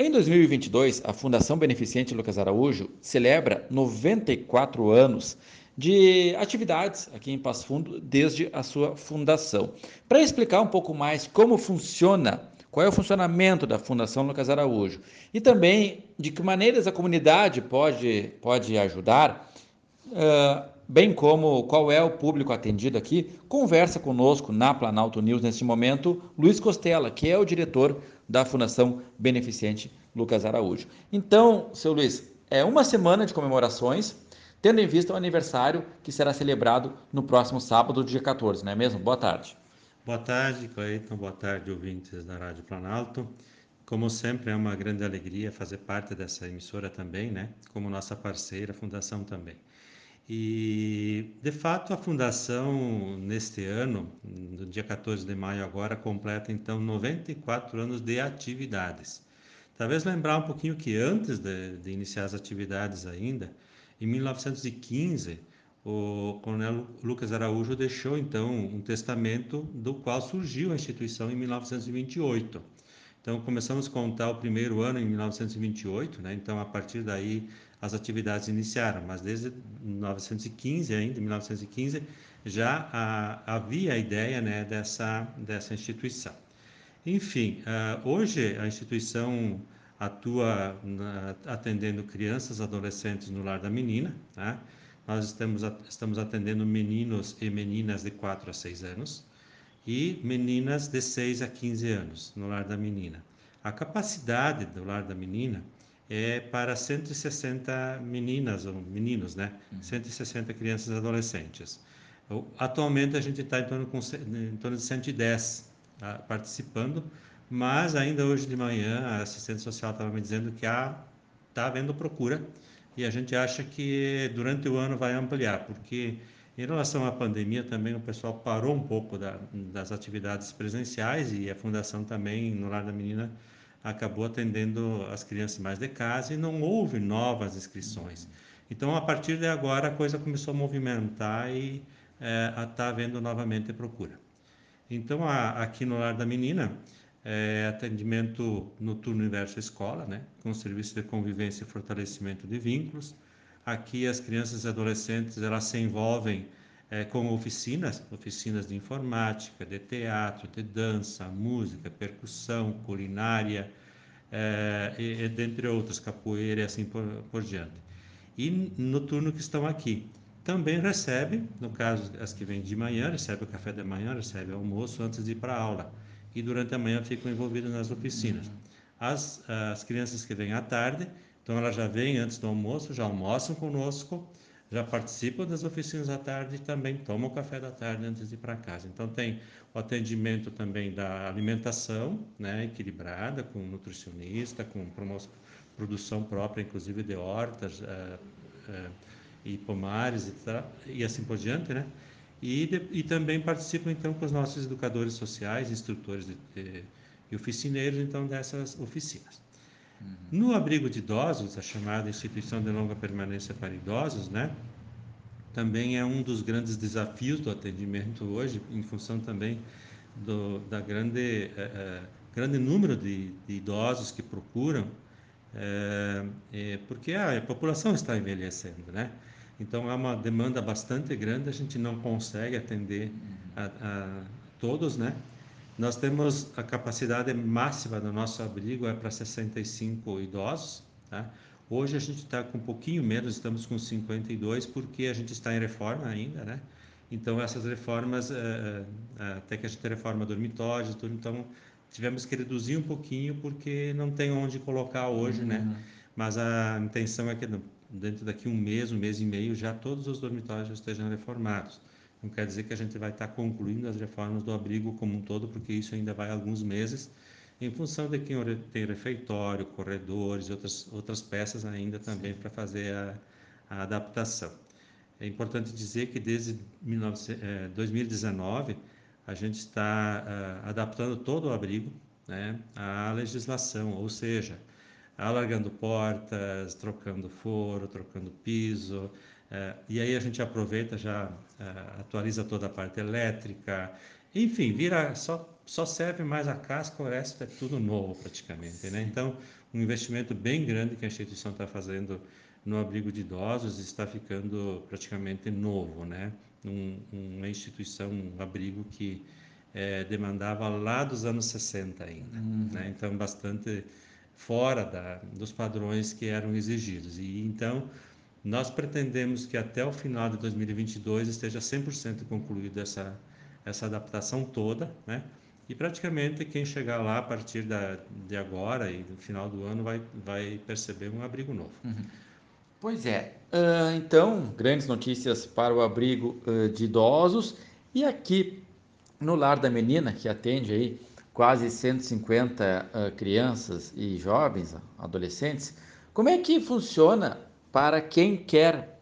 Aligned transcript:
Em 0.00 0.12
2022, 0.12 1.02
a 1.04 1.12
Fundação 1.12 1.58
Beneficente 1.58 2.14
Lucas 2.14 2.38
Araújo 2.38 2.88
celebra 3.00 3.66
94 3.68 4.92
anos 4.92 5.36
de 5.76 6.36
atividades 6.36 7.10
aqui 7.12 7.32
em 7.32 7.38
Passo 7.38 7.66
Fundo 7.66 7.98
desde 7.98 8.48
a 8.52 8.62
sua 8.62 8.94
fundação. 8.94 9.70
Para 10.08 10.22
explicar 10.22 10.60
um 10.60 10.68
pouco 10.68 10.94
mais 10.94 11.26
como 11.26 11.58
funciona, 11.58 12.48
qual 12.70 12.86
é 12.86 12.88
o 12.88 12.92
funcionamento 12.92 13.66
da 13.66 13.76
Fundação 13.76 14.24
Lucas 14.24 14.48
Araújo 14.48 15.00
e 15.34 15.40
também 15.40 16.04
de 16.16 16.30
que 16.30 16.44
maneiras 16.44 16.86
a 16.86 16.92
comunidade 16.92 17.60
pode, 17.60 18.30
pode 18.40 18.78
ajudar, 18.78 19.52
uh, 20.12 20.68
bem 20.86 21.12
como 21.12 21.64
qual 21.64 21.90
é 21.90 22.00
o 22.00 22.12
público 22.12 22.52
atendido 22.52 22.96
aqui, 22.96 23.32
conversa 23.48 23.98
conosco 23.98 24.52
na 24.52 24.72
Planalto 24.72 25.20
News 25.20 25.42
neste 25.42 25.64
momento 25.64 26.22
Luiz 26.38 26.60
Costela, 26.60 27.10
que 27.10 27.28
é 27.28 27.36
o 27.36 27.44
diretor 27.44 28.00
da 28.28 28.44
Fundação 28.44 29.02
Beneficente 29.18 29.90
Lucas 30.14 30.44
Araújo. 30.44 30.86
Então, 31.12 31.70
seu 31.72 31.92
Luiz, 31.92 32.30
é 32.50 32.64
uma 32.64 32.84
semana 32.84 33.24
de 33.24 33.32
comemorações, 33.32 34.16
tendo 34.60 34.80
em 34.80 34.86
vista 34.86 35.12
o 35.12 35.16
aniversário 35.16 35.84
que 36.02 36.12
será 36.12 36.32
celebrado 36.32 36.92
no 37.12 37.22
próximo 37.22 37.60
sábado, 37.60 38.04
dia 38.04 38.20
14, 38.20 38.64
não 38.64 38.72
é 38.72 38.74
mesmo? 38.74 38.98
Boa 38.98 39.16
tarde. 39.16 39.56
Boa 40.04 40.18
tarde, 40.18 40.68
Cleiton. 40.68 41.16
Boa 41.16 41.32
tarde, 41.32 41.70
ouvintes 41.70 42.24
da 42.24 42.36
Rádio 42.36 42.64
Planalto. 42.64 43.28
Como 43.84 44.10
sempre, 44.10 44.50
é 44.50 44.56
uma 44.56 44.74
grande 44.74 45.04
alegria 45.04 45.52
fazer 45.52 45.78
parte 45.78 46.14
dessa 46.14 46.46
emissora 46.46 46.90
também, 46.90 47.30
né? 47.30 47.50
Como 47.72 47.88
nossa 47.88 48.14
parceira, 48.14 48.72
a 48.72 48.74
Fundação 48.74 49.24
também. 49.24 49.56
E, 50.30 51.34
de 51.42 51.50
fato, 51.50 51.94
a 51.94 51.96
Fundação, 51.96 53.16
neste 53.18 53.64
ano, 53.64 54.12
no 54.22 54.66
dia 54.66 54.84
14 54.84 55.24
de 55.24 55.34
maio 55.34 55.64
agora, 55.64 55.96
completa, 55.96 56.52
então, 56.52 56.78
94 56.78 57.80
anos 57.80 58.02
de 58.02 58.20
atividades. 58.20 59.22
Talvez 59.74 60.04
lembrar 60.04 60.36
um 60.36 60.42
pouquinho 60.42 60.76
que 60.76 60.96
antes 60.96 61.38
de, 61.38 61.78
de 61.78 61.90
iniciar 61.90 62.24
as 62.24 62.34
atividades 62.34 63.06
ainda, 63.06 63.50
em 63.98 64.06
1915, 64.06 65.40
o 65.82 66.38
coronel 66.42 66.86
Lucas 67.02 67.32
Araújo 67.32 67.74
deixou, 67.74 68.18
então, 68.18 68.50
um 68.54 68.82
testamento 68.82 69.62
do 69.72 69.94
qual 69.94 70.20
surgiu 70.20 70.72
a 70.72 70.74
instituição 70.74 71.30
em 71.30 71.36
1928. 71.36 72.60
Então, 73.22 73.40
começamos 73.40 73.86
a 73.86 73.90
contar 73.90 74.30
o 74.30 74.34
primeiro 74.34 74.82
ano 74.82 74.98
em 74.98 75.06
1928, 75.06 76.20
né? 76.20 76.34
então, 76.34 76.60
a 76.60 76.66
partir 76.66 77.02
daí, 77.02 77.48
as 77.80 77.94
atividades 77.94 78.48
iniciaram, 78.48 79.02
mas 79.06 79.20
desde 79.20 79.52
1915 79.80 80.94
ainda, 80.94 81.20
1915, 81.20 82.02
já 82.44 82.88
a, 82.92 83.54
havia 83.54 83.92
a 83.92 83.98
ideia 83.98 84.40
né, 84.40 84.64
dessa, 84.64 85.22
dessa 85.36 85.74
instituição. 85.74 86.34
Enfim, 87.06 87.62
uh, 87.62 88.08
hoje 88.08 88.56
a 88.58 88.66
instituição 88.66 89.60
atua 89.98 90.78
na, 90.82 91.34
atendendo 91.46 92.02
crianças, 92.04 92.60
adolescentes 92.60 93.30
no 93.30 93.42
Lar 93.42 93.60
da 93.60 93.70
Menina, 93.70 94.14
né? 94.36 94.58
nós 95.06 95.26
estamos, 95.26 95.62
estamos 95.88 96.18
atendendo 96.18 96.66
meninos 96.66 97.36
e 97.40 97.48
meninas 97.48 98.02
de 98.02 98.10
4 98.10 98.50
a 98.50 98.52
6 98.52 98.84
anos 98.84 99.24
e 99.86 100.20
meninas 100.22 100.88
de 100.88 101.00
6 101.00 101.42
a 101.42 101.48
15 101.48 101.90
anos 101.90 102.32
no 102.36 102.48
Lar 102.48 102.64
da 102.64 102.76
Menina. 102.76 103.24
A 103.64 103.72
capacidade 103.72 104.66
do 104.66 104.84
Lar 104.84 105.02
da 105.02 105.14
Menina 105.14 105.64
é 106.08 106.40
para 106.40 106.74
160 106.74 108.00
meninas 108.02 108.64
ou 108.64 108.74
meninos, 108.74 109.34
né? 109.34 109.52
160 109.82 110.52
uhum. 110.52 110.58
crianças 110.58 110.94
e 110.94 110.96
adolescentes. 110.96 111.80
Atualmente 112.58 113.16
a 113.16 113.20
gente 113.20 113.40
está 113.40 113.60
em, 113.60 113.64
torno 113.64 113.88
em 114.52 114.56
torno 114.56 114.76
de 114.76 114.82
110 114.82 115.70
tá, 115.98 116.14
participando, 116.14 117.04
mas 117.50 117.94
ainda 117.94 118.24
hoje 118.24 118.46
de 118.46 118.56
manhã 118.56 119.00
a 119.00 119.22
assistente 119.22 119.62
social 119.62 119.92
estava 119.92 120.10
me 120.10 120.20
dizendo 120.20 120.52
que 120.52 120.66
está 120.66 121.66
havendo 121.66 121.94
procura 121.94 122.42
e 122.96 123.04
a 123.04 123.10
gente 123.10 123.34
acha 123.34 123.62
que 123.62 124.30
durante 124.34 124.68
o 124.68 124.76
ano 124.76 124.98
vai 124.98 125.14
ampliar, 125.14 125.64
porque 125.64 126.18
em 126.56 126.66
relação 126.66 127.06
à 127.06 127.12
pandemia 127.12 127.62
também 127.62 127.94
o 127.94 128.00
pessoal 128.00 128.34
parou 128.34 128.74
um 128.74 128.82
pouco 128.82 129.16
da, 129.16 129.38
das 129.52 129.92
atividades 129.92 130.52
presenciais 130.52 131.32
e 131.32 131.48
a 131.48 131.54
fundação 131.54 132.04
também 132.04 132.54
no 132.54 132.68
Lar 132.68 132.84
da 132.84 132.92
Menina 132.92 133.30
acabou 133.90 134.24
atendendo 134.24 135.06
as 135.12 135.24
crianças 135.24 135.58
mais 135.58 135.78
de 135.78 135.88
casa 135.88 136.34
e 136.34 136.36
não 136.36 136.60
houve 136.60 136.98
novas 136.98 137.56
inscrições. 137.56 138.28
Então, 138.70 138.94
a 138.94 139.00
partir 139.00 139.38
de 139.38 139.46
agora, 139.46 139.88
a 139.88 139.90
coisa 139.90 140.18
começou 140.18 140.52
a 140.52 140.56
movimentar 140.56 141.50
e 141.50 141.82
está 142.20 142.62
é, 142.62 142.66
tá 142.76 142.88
havendo 142.88 143.20
novamente 143.20 143.72
procura. 143.72 144.18
Então, 144.90 145.24
a, 145.24 145.50
aqui 145.62 145.84
no 145.84 145.98
Lar 145.98 146.14
da 146.14 146.26
Menina, 146.26 146.72
é, 147.24 147.66
atendimento 147.68 148.70
noturno 148.80 149.24
inverso 149.24 149.58
escola, 149.58 150.06
né, 150.06 150.22
com 150.42 150.52
serviço 150.52 150.94
de 150.94 151.02
convivência 151.02 151.64
e 151.64 151.66
fortalecimento 151.66 152.46
de 152.46 152.58
vínculos. 152.58 153.14
Aqui, 153.64 154.06
as 154.06 154.20
crianças 154.20 154.64
e 154.64 154.68
adolescentes 154.68 155.38
elas 155.38 155.64
se 155.64 155.78
envolvem 155.78 156.46
é, 156.90 157.04
com 157.04 157.32
oficinas, 157.32 158.02
oficinas 158.10 158.66
de 158.66 158.74
informática, 158.74 159.64
de 159.64 159.78
teatro, 159.78 160.48
de 160.48 160.62
dança, 160.62 161.24
música, 161.24 161.90
percussão, 161.90 162.72
culinária, 162.84 163.70
é, 164.32 164.94
e, 164.98 165.24
e, 165.24 165.28
dentre 165.28 165.66
outros, 165.68 165.98
capoeira 165.98 166.62
e 166.62 166.64
assim 166.64 166.84
por, 166.84 167.04
por 167.30 167.42
diante. 167.42 167.80
E 168.36 168.50
no 168.78 169.00
turno 169.00 169.32
que 169.32 169.40
estão 169.40 169.66
aqui, 169.66 170.08
também 170.44 170.80
recebe, 170.80 171.42
no 171.60 171.70
caso 171.70 172.10
as 172.20 172.32
que 172.32 172.44
vêm 172.44 172.62
de 172.62 172.74
manhã, 172.74 173.10
recebe 173.10 173.44
o 173.44 173.46
café 173.46 173.72
da 173.72 173.84
manhã, 173.84 174.14
recebe 174.14 174.52
o 174.52 174.56
almoço 174.56 175.02
antes 175.02 175.24
de 175.24 175.32
ir 175.32 175.34
para 175.34 175.54
a 175.54 175.60
aula. 175.60 175.92
E 176.34 176.40
durante 176.40 176.74
a 176.74 176.78
manhã 176.78 177.02
ficam 177.02 177.30
envolvidas 177.30 177.70
nas 177.70 177.90
oficinas. 177.90 178.50
As, 178.98 179.42
as 179.48 179.84
crianças 179.84 180.24
que 180.24 180.34
vêm 180.34 180.52
à 180.52 180.62
tarde, 180.62 181.08
então 181.42 181.58
elas 181.58 181.76
já 181.76 181.86
vêm 181.86 182.18
antes 182.18 182.38
do 182.38 182.46
almoço, 182.46 182.94
já 182.94 183.04
almoçam 183.04 183.54
conosco, 183.54 184.26
já 184.70 184.84
participam 184.84 185.46
das 185.46 185.64
oficinas 185.64 186.08
da 186.08 186.18
tarde 186.18 186.56
e 186.56 186.58
também 186.58 186.96
tomam 186.98 187.30
café 187.30 187.58
da 187.58 187.70
tarde 187.70 188.04
antes 188.04 188.28
de 188.28 188.34
ir 188.34 188.38
para 188.38 188.56
casa. 188.56 188.86
Então 188.86 189.08
tem 189.08 189.40
o 189.74 189.78
atendimento 189.78 190.50
também 190.50 190.92
da 190.92 191.28
alimentação, 191.28 192.20
né, 192.38 192.64
equilibrada, 192.64 193.42
com 193.42 193.60
nutricionista, 193.60 194.64
com 194.64 194.86
produção 195.76 196.22
própria, 196.22 196.62
inclusive 196.62 197.02
de 197.02 197.16
hortas 197.16 197.80
uh, 197.80 197.84
uh, 198.68 198.90
e 199.44 199.56
pomares 199.56 200.28
e, 200.86 200.92
e, 200.92 201.04
assim 201.04 201.24
por 201.24 201.38
diante, 201.38 201.72
né? 201.72 201.86
E, 202.40 202.66
de, 202.66 202.82
e 202.92 203.02
também 203.02 203.40
participam 203.40 203.90
então 203.90 204.12
com 204.14 204.24
os 204.24 204.30
nossos 204.30 204.66
educadores 204.66 205.14
sociais, 205.14 205.70
instrutores 205.70 206.26
de, 206.26 206.36
de, 206.54 206.84
e 207.30 207.36
oficineiros 207.36 207.98
então 207.98 208.26
dessas 208.26 208.78
oficinas. 208.78 209.40
No 210.30 210.54
abrigo 210.54 210.90
de 210.90 210.98
idosos, 210.98 211.56
a 211.56 211.62
chamada 211.62 212.08
instituição 212.10 212.62
de 212.62 212.70
longa 212.70 212.94
permanência 212.94 213.54
para 213.54 213.72
idosos, 213.74 214.28
né? 214.28 214.50
Também 215.54 215.98
é 215.98 216.04
um 216.04 216.22
dos 216.22 216.42
grandes 216.42 216.76
desafios 216.76 217.40
do 217.40 217.50
atendimento 217.50 218.24
hoje, 218.24 218.60
em 218.70 218.82
função 218.82 219.18
também 219.18 219.58
do 220.16 220.58
da 220.68 220.80
grande 220.80 221.50
é, 221.56 222.02
grande 222.34 222.58
número 222.58 222.96
de, 222.96 223.32
de, 223.46 223.54
idosos 223.54 224.10
que 224.10 224.22
procuram, 224.22 224.86
é, 225.54 226.78
porque 226.86 227.14
a, 227.14 227.38
a 227.38 227.40
população 227.40 227.94
está 227.94 228.16
envelhecendo, 228.16 228.92
né? 228.92 229.10
Então 229.58 229.90
há 229.90 229.96
uma 229.96 230.14
demanda 230.14 230.62
bastante 230.62 231.16
grande, 231.16 231.48
a 231.48 231.52
gente 231.52 231.78
não 231.78 231.98
consegue 231.98 232.56
atender 232.56 233.10
a, 233.56 233.64
a 233.64 234.22
todos, 234.60 234.96
né? 234.96 235.16
Nós 235.78 235.94
temos 235.94 236.50
a 236.56 236.62
capacidade 236.64 237.32
máxima 237.32 238.00
do 238.00 238.12
nosso 238.12 238.42
abrigo 238.42 238.86
é 238.86 238.92
para 238.92 239.12
65 239.12 240.20
idosos. 240.20 240.82
Tá? 241.08 241.30
Hoje 241.70 241.96
a 241.96 242.00
gente 242.00 242.18
está 242.18 242.42
com 242.42 242.58
um 242.58 242.60
pouquinho 242.60 243.02
menos, 243.04 243.34
estamos 243.34 243.64
com 243.64 243.78
52, 243.78 244.66
porque 244.66 245.06
a 245.06 245.12
gente 245.12 245.32
está 245.32 245.54
em 245.54 245.60
reforma 245.60 246.08
ainda, 246.08 246.44
né? 246.44 246.60
Então 247.10 247.40
essas 247.40 247.64
reformas, 247.64 248.30
é, 248.30 248.84
até 249.36 249.56
que 249.56 249.66
a 249.66 249.68
gente 249.68 249.86
reforma 249.86 250.26
dormitórios, 250.26 250.94
tudo, 250.96 251.14
então 251.14 251.44
tivemos 251.92 252.26
que 252.26 252.34
reduzir 252.34 252.76
um 252.76 252.82
pouquinho 252.82 253.36
porque 253.36 253.94
não 253.94 254.10
tem 254.10 254.32
onde 254.32 254.58
colocar 254.58 255.08
hoje, 255.08 255.42
né? 255.42 255.58
uhum. 255.58 255.66
né? 255.66 255.76
Mas 256.16 256.36
a 256.36 256.80
intenção 256.82 257.30
é 257.30 257.36
que 257.36 257.46
dentro 257.88 258.24
daqui 258.24 258.48
um 258.48 258.56
mês, 258.56 258.90
um 258.90 258.98
mês 258.98 259.20
e 259.20 259.24
meio, 259.24 259.54
já 259.54 259.72
todos 259.72 260.08
os 260.08 260.18
dormitórios 260.18 260.70
estejam 260.70 261.08
reformados. 261.08 261.80
Não 262.22 262.30
quer 262.30 262.46
dizer 262.46 262.64
que 262.64 262.72
a 262.72 262.76
gente 262.76 262.98
vai 262.98 263.10
estar 263.10 263.28
concluindo 263.28 263.88
as 263.88 263.96
reformas 263.96 264.42
do 264.42 264.52
abrigo 264.52 264.92
como 264.94 265.16
um 265.16 265.22
todo, 265.22 265.48
porque 265.48 265.72
isso 265.72 265.94
ainda 265.94 266.12
vai 266.12 266.30
alguns 266.30 266.62
meses, 266.62 267.10
em 267.60 267.70
função 267.70 268.08
de 268.08 268.18
quem 268.18 268.36
tem 268.72 268.86
refeitório, 268.86 269.66
corredores 269.66 270.50
outras, 270.50 270.88
outras 270.92 271.20
peças 271.20 271.64
ainda 271.64 271.98
também 271.98 272.34
para 272.34 272.50
fazer 272.50 272.94
a, 272.94 273.18
a, 273.70 273.82
adaptação. 273.82 274.52
É 275.20 275.26
importante 275.26 275.72
dizer 275.72 276.06
que 276.06 276.20
desde 276.20 276.58
19, 276.80 277.38
é, 277.40 277.68
2019 277.68 278.76
a 279.26 279.34
gente 279.34 279.58
está 279.58 280.24
uh, 280.64 280.68
adaptando 280.68 281.16
todo 281.16 281.48
o 281.48 281.52
abrigo 281.52 281.92
né, 282.26 282.60
à 282.74 283.12
legislação, 283.12 283.92
ou 283.92 284.08
seja, 284.08 284.58
alargando 285.18 285.70
portas, 285.70 286.74
trocando 286.74 287.28
foro, 287.28 287.88
trocando 287.88 288.30
piso, 288.30 289.10
e 289.88 290.00
aí 290.00 290.16
a 290.16 290.20
gente 290.20 290.42
aproveita, 290.42 290.98
já 290.98 291.30
é, 291.58 291.64
atualiza 292.00 292.44
toda 292.44 292.66
a 292.66 292.68
parte 292.68 293.00
elétrica, 293.00 293.92
enfim, 294.34 294.72
vira 294.72 295.14
só 295.14 295.48
só 295.68 295.84
serve 295.84 296.24
mais 296.24 296.48
a 296.48 296.54
casca, 296.54 297.02
o 297.02 297.06
resto 297.06 297.44
é 297.44 297.46
tudo 297.46 297.78
novo 297.78 298.14
praticamente, 298.14 298.88
né? 298.88 299.02
Então, 299.02 299.36
um 299.72 299.82
investimento 299.82 300.34
bem 300.34 300.64
grande 300.64 300.96
que 300.96 301.04
a 301.04 301.08
instituição 301.08 301.52
está 301.52 301.66
fazendo 301.66 302.18
no 302.64 302.78
abrigo 302.78 303.12
de 303.12 303.20
idosos 303.20 303.78
está 303.78 304.06
ficando 304.06 304.82
praticamente 304.88 305.50
novo, 305.50 306.06
né? 306.06 306.32
Um, 306.64 306.98
uma 307.12 307.48
instituição, 307.48 308.10
um 308.10 308.40
abrigo 308.40 308.82
que 308.84 309.22
é, 309.74 310.04
demandava 310.04 310.68
lá 310.70 311.04
dos 311.04 311.26
anos 311.26 311.44
60 311.46 312.02
ainda, 312.02 312.38
uhum. 312.38 312.68
né? 312.72 312.94
Então, 312.96 313.14
bastante 313.14 313.84
fora 314.36 314.84
da, 314.84 315.16
dos 315.34 315.52
padrões 315.52 316.14
que 316.14 316.26
eram 316.26 316.54
exigidos. 316.54 317.18
E 317.18 317.42
então, 317.42 317.90
nós 318.48 318.70
pretendemos 318.70 319.44
que 319.44 319.56
até 319.56 319.84
o 319.84 319.92
final 319.92 320.30
de 320.30 320.38
2022 320.38 321.28
esteja 321.28 321.58
100% 321.58 322.24
concluída 322.28 322.80
essa, 322.80 323.14
essa 323.64 323.86
adaptação 323.86 324.42
toda, 324.42 324.90
né? 325.06 325.22
E 325.68 325.74
praticamente 325.74 326.46
quem 326.46 326.64
chegar 326.64 326.96
lá 327.02 327.18
a 327.18 327.22
partir 327.22 327.60
da, 327.60 327.98
de 328.26 328.36
agora 328.36 328.90
e 328.90 329.04
no 329.04 329.18
final 329.18 329.50
do 329.50 329.64
ano 329.64 329.84
vai, 329.84 330.00
vai 330.24 330.58
perceber 330.66 331.10
um 331.10 331.22
abrigo 331.22 331.52
novo. 331.52 331.72
Uhum. 331.84 332.04
Pois 332.80 333.04
é. 333.04 333.34
Uh, 333.52 333.94
então, 333.96 334.54
grandes 334.56 334.86
notícias 334.86 335.44
para 335.44 335.74
o 335.74 335.82
abrigo 335.82 336.40
uh, 336.46 336.70
de 336.70 336.84
idosos. 336.84 337.56
E 337.94 338.02
aqui 338.02 338.62
no 339.20 339.34
Lar 339.34 339.58
da 339.58 339.68
Menina, 339.68 340.10
que 340.10 340.26
atende 340.26 340.72
aí 340.72 341.00
quase 341.34 341.70
150 341.70 342.64
uh, 342.64 342.98
ah, 342.98 343.10
crianças 343.10 343.92
e 343.94 344.16
jovens, 344.16 344.74
adolescentes, 344.98 345.74
como 346.14 346.30
é 346.30 346.38
que 346.38 346.60
funciona 346.60 347.38
para 347.72 348.00
quem 348.00 348.36
quer 348.36 349.00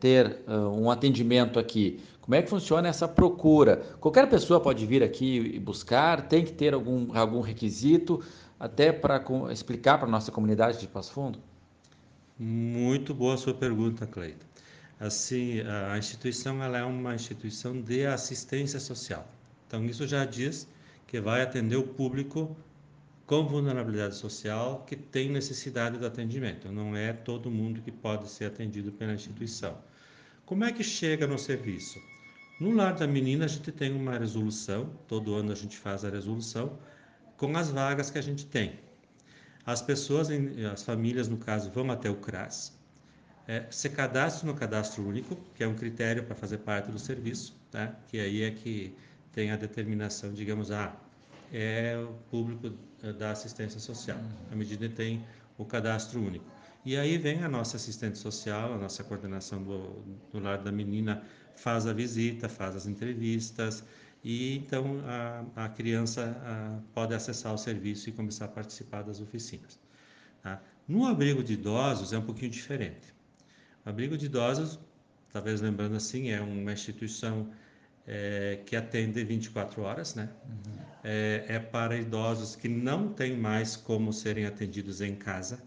ter 0.00 0.40
um 0.48 0.90
atendimento 0.90 1.58
aqui? 1.58 2.00
Como 2.20 2.34
é 2.34 2.42
que 2.42 2.48
funciona 2.48 2.88
essa 2.88 3.08
procura? 3.08 3.82
Qualquer 3.98 4.28
pessoa 4.28 4.60
pode 4.60 4.86
vir 4.86 5.02
aqui 5.02 5.38
e 5.54 5.58
buscar, 5.58 6.28
tem 6.28 6.44
que 6.44 6.52
ter 6.52 6.72
algum, 6.72 7.16
algum 7.16 7.40
requisito, 7.40 8.22
até 8.60 8.92
para 8.92 9.20
explicar 9.50 9.98
para 9.98 10.06
a 10.06 10.10
nossa 10.10 10.30
comunidade 10.30 10.78
de 10.78 10.86
Passo 10.86 11.12
Fundo? 11.12 11.40
Muito 12.38 13.12
boa 13.12 13.34
a 13.34 13.36
sua 13.36 13.54
pergunta, 13.54 14.06
Cleiton. 14.06 14.46
Assim, 15.00 15.60
a 15.92 15.98
instituição 15.98 16.62
ela 16.62 16.78
é 16.78 16.84
uma 16.84 17.14
instituição 17.14 17.80
de 17.80 18.06
assistência 18.06 18.78
social. 18.78 19.26
Então, 19.66 19.84
isso 19.84 20.06
já 20.06 20.24
diz 20.24 20.68
que 21.08 21.20
vai 21.20 21.42
atender 21.42 21.76
o 21.76 21.82
público 21.82 22.56
com 23.32 23.46
vulnerabilidade 23.46 24.14
social 24.16 24.84
que 24.86 24.94
tem 24.94 25.30
necessidade 25.30 25.96
do 25.96 26.04
atendimento. 26.04 26.70
Não 26.70 26.94
é 26.94 27.14
todo 27.14 27.50
mundo 27.50 27.80
que 27.80 27.90
pode 27.90 28.28
ser 28.28 28.44
atendido 28.44 28.92
pela 28.92 29.14
instituição. 29.14 29.78
Como 30.44 30.64
é 30.64 30.70
que 30.70 30.84
chega 30.84 31.26
no 31.26 31.38
serviço? 31.38 31.98
No 32.60 32.74
Lar 32.74 32.94
da 32.94 33.06
Menina, 33.06 33.46
a 33.46 33.48
gente 33.48 33.72
tem 33.72 33.90
uma 33.90 34.18
resolução, 34.18 34.90
todo 35.08 35.34
ano 35.34 35.50
a 35.50 35.54
gente 35.54 35.78
faz 35.78 36.04
a 36.04 36.10
resolução, 36.10 36.78
com 37.38 37.56
as 37.56 37.70
vagas 37.70 38.10
que 38.10 38.18
a 38.18 38.22
gente 38.22 38.44
tem. 38.44 38.78
As 39.64 39.80
pessoas, 39.80 40.28
as 40.70 40.82
famílias, 40.82 41.26
no 41.26 41.38
caso, 41.38 41.70
vão 41.70 41.90
até 41.90 42.10
o 42.10 42.16
CRAS, 42.16 42.78
é, 43.48 43.64
se 43.70 43.88
cadastram 43.88 44.52
no 44.52 44.58
cadastro 44.58 45.08
único, 45.08 45.38
que 45.54 45.64
é 45.64 45.66
um 45.66 45.74
critério 45.74 46.22
para 46.24 46.34
fazer 46.34 46.58
parte 46.58 46.90
do 46.90 46.98
serviço, 46.98 47.56
tá? 47.70 47.96
que 48.08 48.20
aí 48.20 48.42
é 48.42 48.50
que 48.50 48.94
tem 49.32 49.50
a 49.50 49.56
determinação, 49.56 50.34
digamos, 50.34 50.70
ah, 50.70 50.94
é 51.52 51.96
o 51.98 52.14
público 52.30 52.70
da 53.18 53.32
assistência 53.32 53.78
social, 53.78 54.18
à 54.50 54.56
medida 54.56 54.88
que 54.88 54.94
tem 54.94 55.24
o 55.58 55.64
cadastro 55.64 56.20
único. 56.20 56.44
E 56.84 56.96
aí 56.96 57.18
vem 57.18 57.44
a 57.44 57.48
nossa 57.48 57.76
assistente 57.76 58.18
social, 58.18 58.74
a 58.74 58.78
nossa 58.78 59.04
coordenação 59.04 59.62
do, 59.62 60.02
do 60.32 60.40
lado 60.40 60.64
da 60.64 60.72
menina 60.72 61.22
faz 61.54 61.86
a 61.86 61.92
visita, 61.92 62.48
faz 62.48 62.74
as 62.74 62.86
entrevistas, 62.86 63.84
e 64.24 64.56
então 64.56 65.00
a, 65.04 65.64
a 65.64 65.68
criança 65.68 66.36
a, 66.44 66.80
pode 66.94 67.14
acessar 67.14 67.52
o 67.52 67.58
serviço 67.58 68.08
e 68.08 68.12
começar 68.12 68.46
a 68.46 68.48
participar 68.48 69.02
das 69.02 69.20
oficinas. 69.20 69.78
Tá? 70.42 70.60
No 70.88 71.06
abrigo 71.06 71.42
de 71.42 71.52
idosos 71.52 72.12
é 72.12 72.18
um 72.18 72.22
pouquinho 72.22 72.50
diferente. 72.50 73.14
O 73.84 73.88
abrigo 73.88 74.16
de 74.16 74.26
idosos, 74.26 74.78
talvez 75.32 75.60
lembrando 75.60 75.96
assim, 75.96 76.30
é 76.30 76.40
uma 76.40 76.72
instituição 76.72 77.48
é, 78.06 78.60
que 78.66 78.76
atende 78.76 79.22
24 79.24 79.82
horas, 79.82 80.14
né? 80.14 80.28
Uhum. 80.44 80.82
É, 81.04 81.44
é, 81.48 81.58
para 81.58 81.96
idosos 81.96 82.54
que 82.54 82.68
não 82.68 83.12
têm 83.12 83.36
mais 83.36 83.76
como 83.76 84.12
serem 84.12 84.46
atendidos 84.46 85.00
em 85.00 85.14
casa, 85.14 85.60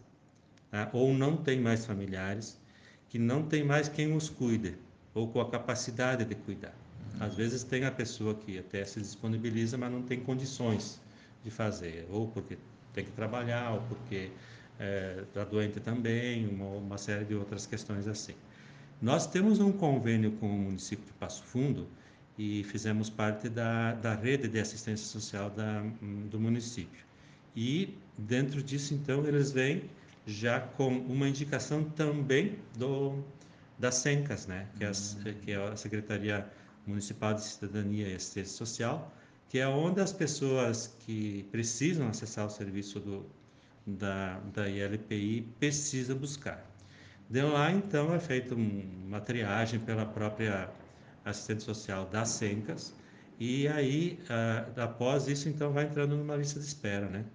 tá? 0.71 0.89
ou 0.93 1.13
não 1.13 1.35
têm 1.35 1.59
mais 1.59 1.85
familiares, 1.85 2.57
que 3.09 3.19
não 3.19 3.43
tem 3.43 3.63
mais 3.63 3.89
quem 3.89 4.15
os 4.15 4.29
cuide, 4.29 4.77
ou 5.13 5.27
com 5.27 5.41
a 5.41 5.49
capacidade 5.49 6.23
de 6.25 6.35
cuidar. 6.35 6.73
Às 7.19 7.35
vezes 7.35 7.63
tem 7.63 7.85
a 7.85 7.91
pessoa 7.91 8.35
que 8.35 8.59
até 8.59 8.83
se 8.83 8.99
disponibiliza, 8.99 9.77
mas 9.77 9.91
não 9.91 10.01
tem 10.01 10.19
condições 10.19 10.99
de 11.43 11.51
fazer, 11.51 12.05
ou 12.09 12.27
porque 12.27 12.57
tem 12.93 13.05
que 13.05 13.11
trabalhar, 13.11 13.71
ou 13.71 13.81
porque 13.81 14.31
está 15.21 15.41
é, 15.41 15.45
doente 15.45 15.79
também, 15.79 16.47
uma, 16.47 16.65
uma, 16.65 16.97
série 16.97 17.23
de 17.23 17.35
outras 17.35 17.65
questões 17.65 18.07
assim. 18.07 18.33
Nós 19.01 19.27
temos 19.27 19.59
um 19.59 19.71
convênio 19.71 20.31
com 20.33 20.47
o 20.47 20.57
município 20.57 21.05
de 21.05 21.13
Passo 21.13 21.43
Fundo 21.43 21.87
e 22.37 22.63
fizemos 22.65 23.09
parte 23.09 23.47
da, 23.49 23.93
da 23.93 24.13
rede 24.13 24.47
de 24.47 24.59
assistência 24.59 25.05
social 25.05 25.49
da, 25.49 25.83
do 26.29 26.39
município. 26.39 27.05
E 27.55 27.97
dentro 28.17 28.61
disso, 28.61 28.93
então, 28.93 29.25
eles 29.25 29.51
vêm 29.51 29.89
já 30.25 30.59
com 30.59 30.89
uma 30.89 31.29
indicação 31.29 31.83
também 31.83 32.57
do, 32.77 33.23
das 33.79 33.95
SENCAS, 33.95 34.47
né? 34.47 34.67
que, 34.77 34.83
é 34.83 34.87
a, 34.87 35.33
que 35.33 35.51
é 35.51 35.55
a 35.55 35.75
Secretaria 35.75 36.49
Municipal 36.85 37.33
de 37.33 37.43
Cidadania 37.43 38.09
e 38.09 38.15
Assistência 38.15 38.57
Social, 38.57 39.13
que 39.47 39.59
é 39.59 39.67
onde 39.67 40.01
as 40.01 40.11
pessoas 40.11 40.93
que 41.05 41.47
precisam 41.51 42.09
acessar 42.09 42.45
o 42.45 42.49
serviço 42.49 42.99
do, 42.99 43.25
da, 43.85 44.39
da 44.53 44.67
ILPI 44.67 45.47
precisam 45.59 46.17
buscar. 46.17 46.65
De 47.29 47.41
lá, 47.41 47.71
então, 47.71 48.13
é 48.13 48.19
feita 48.19 48.53
uma 48.53 49.21
triagem 49.21 49.79
pela 49.79 50.05
própria 50.05 50.69
assistente 51.25 51.63
social 51.63 52.05
das 52.05 52.29
SENCAS, 52.29 52.93
e 53.39 53.67
aí, 53.67 54.19
ah, 54.29 54.65
após 54.83 55.27
isso, 55.27 55.49
então, 55.49 55.73
vai 55.73 55.85
entrando 55.85 56.15
numa 56.15 56.35
lista 56.35 56.59
de 56.59 56.65
espera, 56.65 57.09
né? 57.09 57.25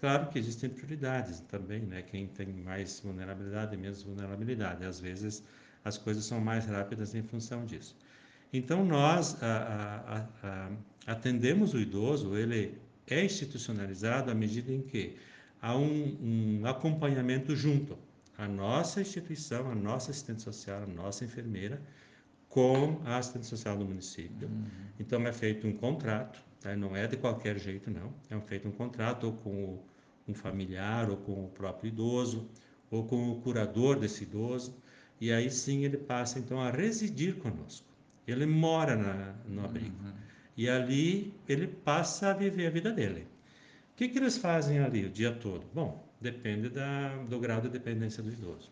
Claro 0.00 0.28
que 0.28 0.38
existem 0.38 0.68
prioridades 0.68 1.40
também, 1.48 1.80
né? 1.80 2.02
Quem 2.02 2.26
tem 2.26 2.48
mais 2.48 3.00
vulnerabilidade 3.00 3.74
e 3.74 3.78
menos 3.78 4.02
vulnerabilidade. 4.02 4.84
Às 4.84 5.00
vezes, 5.00 5.42
as 5.84 5.96
coisas 5.96 6.24
são 6.26 6.40
mais 6.40 6.66
rápidas 6.66 7.14
em 7.14 7.22
função 7.22 7.64
disso. 7.64 7.96
Então, 8.52 8.84
nós 8.84 9.42
a, 9.42 10.28
a, 10.42 10.48
a, 10.48 10.70
atendemos 11.06 11.72
o 11.72 11.78
idoso, 11.78 12.36
ele 12.36 12.78
é 13.06 13.24
institucionalizado 13.24 14.30
à 14.30 14.34
medida 14.34 14.70
em 14.70 14.82
que 14.82 15.16
há 15.62 15.76
um, 15.76 16.60
um 16.60 16.66
acompanhamento 16.66 17.56
junto. 17.56 17.96
A 18.36 18.46
nossa 18.46 19.00
instituição, 19.00 19.70
a 19.70 19.74
nossa 19.74 20.10
assistente 20.10 20.42
social, 20.42 20.82
a 20.82 20.86
nossa 20.86 21.24
enfermeira, 21.24 21.80
com 22.56 23.02
a 23.04 23.18
assistente 23.18 23.44
social 23.44 23.76
do 23.76 23.84
município. 23.84 24.48
Uhum. 24.48 24.64
Então, 24.98 25.26
é 25.26 25.32
feito 25.32 25.66
um 25.66 25.74
contrato, 25.74 26.42
tá? 26.58 26.74
não 26.74 26.96
é 26.96 27.06
de 27.06 27.14
qualquer 27.14 27.58
jeito, 27.58 27.90
não. 27.90 28.14
É 28.30 28.40
feito 28.40 28.66
um 28.66 28.72
contrato 28.72 29.24
ou 29.24 29.34
com 29.34 29.78
um 30.26 30.32
familiar, 30.32 31.10
ou 31.10 31.18
com 31.18 31.44
o 31.44 31.48
próprio 31.48 31.88
idoso, 31.88 32.48
ou 32.90 33.04
com 33.04 33.30
o 33.30 33.42
curador 33.42 33.98
desse 33.98 34.22
idoso, 34.22 34.74
e 35.20 35.30
aí 35.30 35.50
sim 35.50 35.84
ele 35.84 35.98
passa, 35.98 36.38
então, 36.38 36.58
a 36.58 36.70
residir 36.70 37.36
conosco. 37.36 37.86
Ele 38.26 38.46
mora 38.46 38.96
na, 38.96 39.34
no 39.46 39.62
abrigo. 39.62 39.94
Uhum. 40.02 40.14
E 40.56 40.66
ali 40.66 41.34
ele 41.46 41.66
passa 41.66 42.30
a 42.30 42.32
viver 42.32 42.68
a 42.68 42.70
vida 42.70 42.90
dele. 42.90 43.28
O 43.92 43.96
que, 43.96 44.08
que 44.08 44.16
eles 44.16 44.38
fazem 44.38 44.78
ali 44.78 45.04
o 45.04 45.10
dia 45.10 45.30
todo? 45.30 45.66
Bom, 45.74 46.08
depende 46.18 46.70
da, 46.70 47.16
do 47.24 47.38
grau 47.38 47.60
de 47.60 47.68
dependência 47.68 48.22
do 48.22 48.32
idoso. 48.32 48.70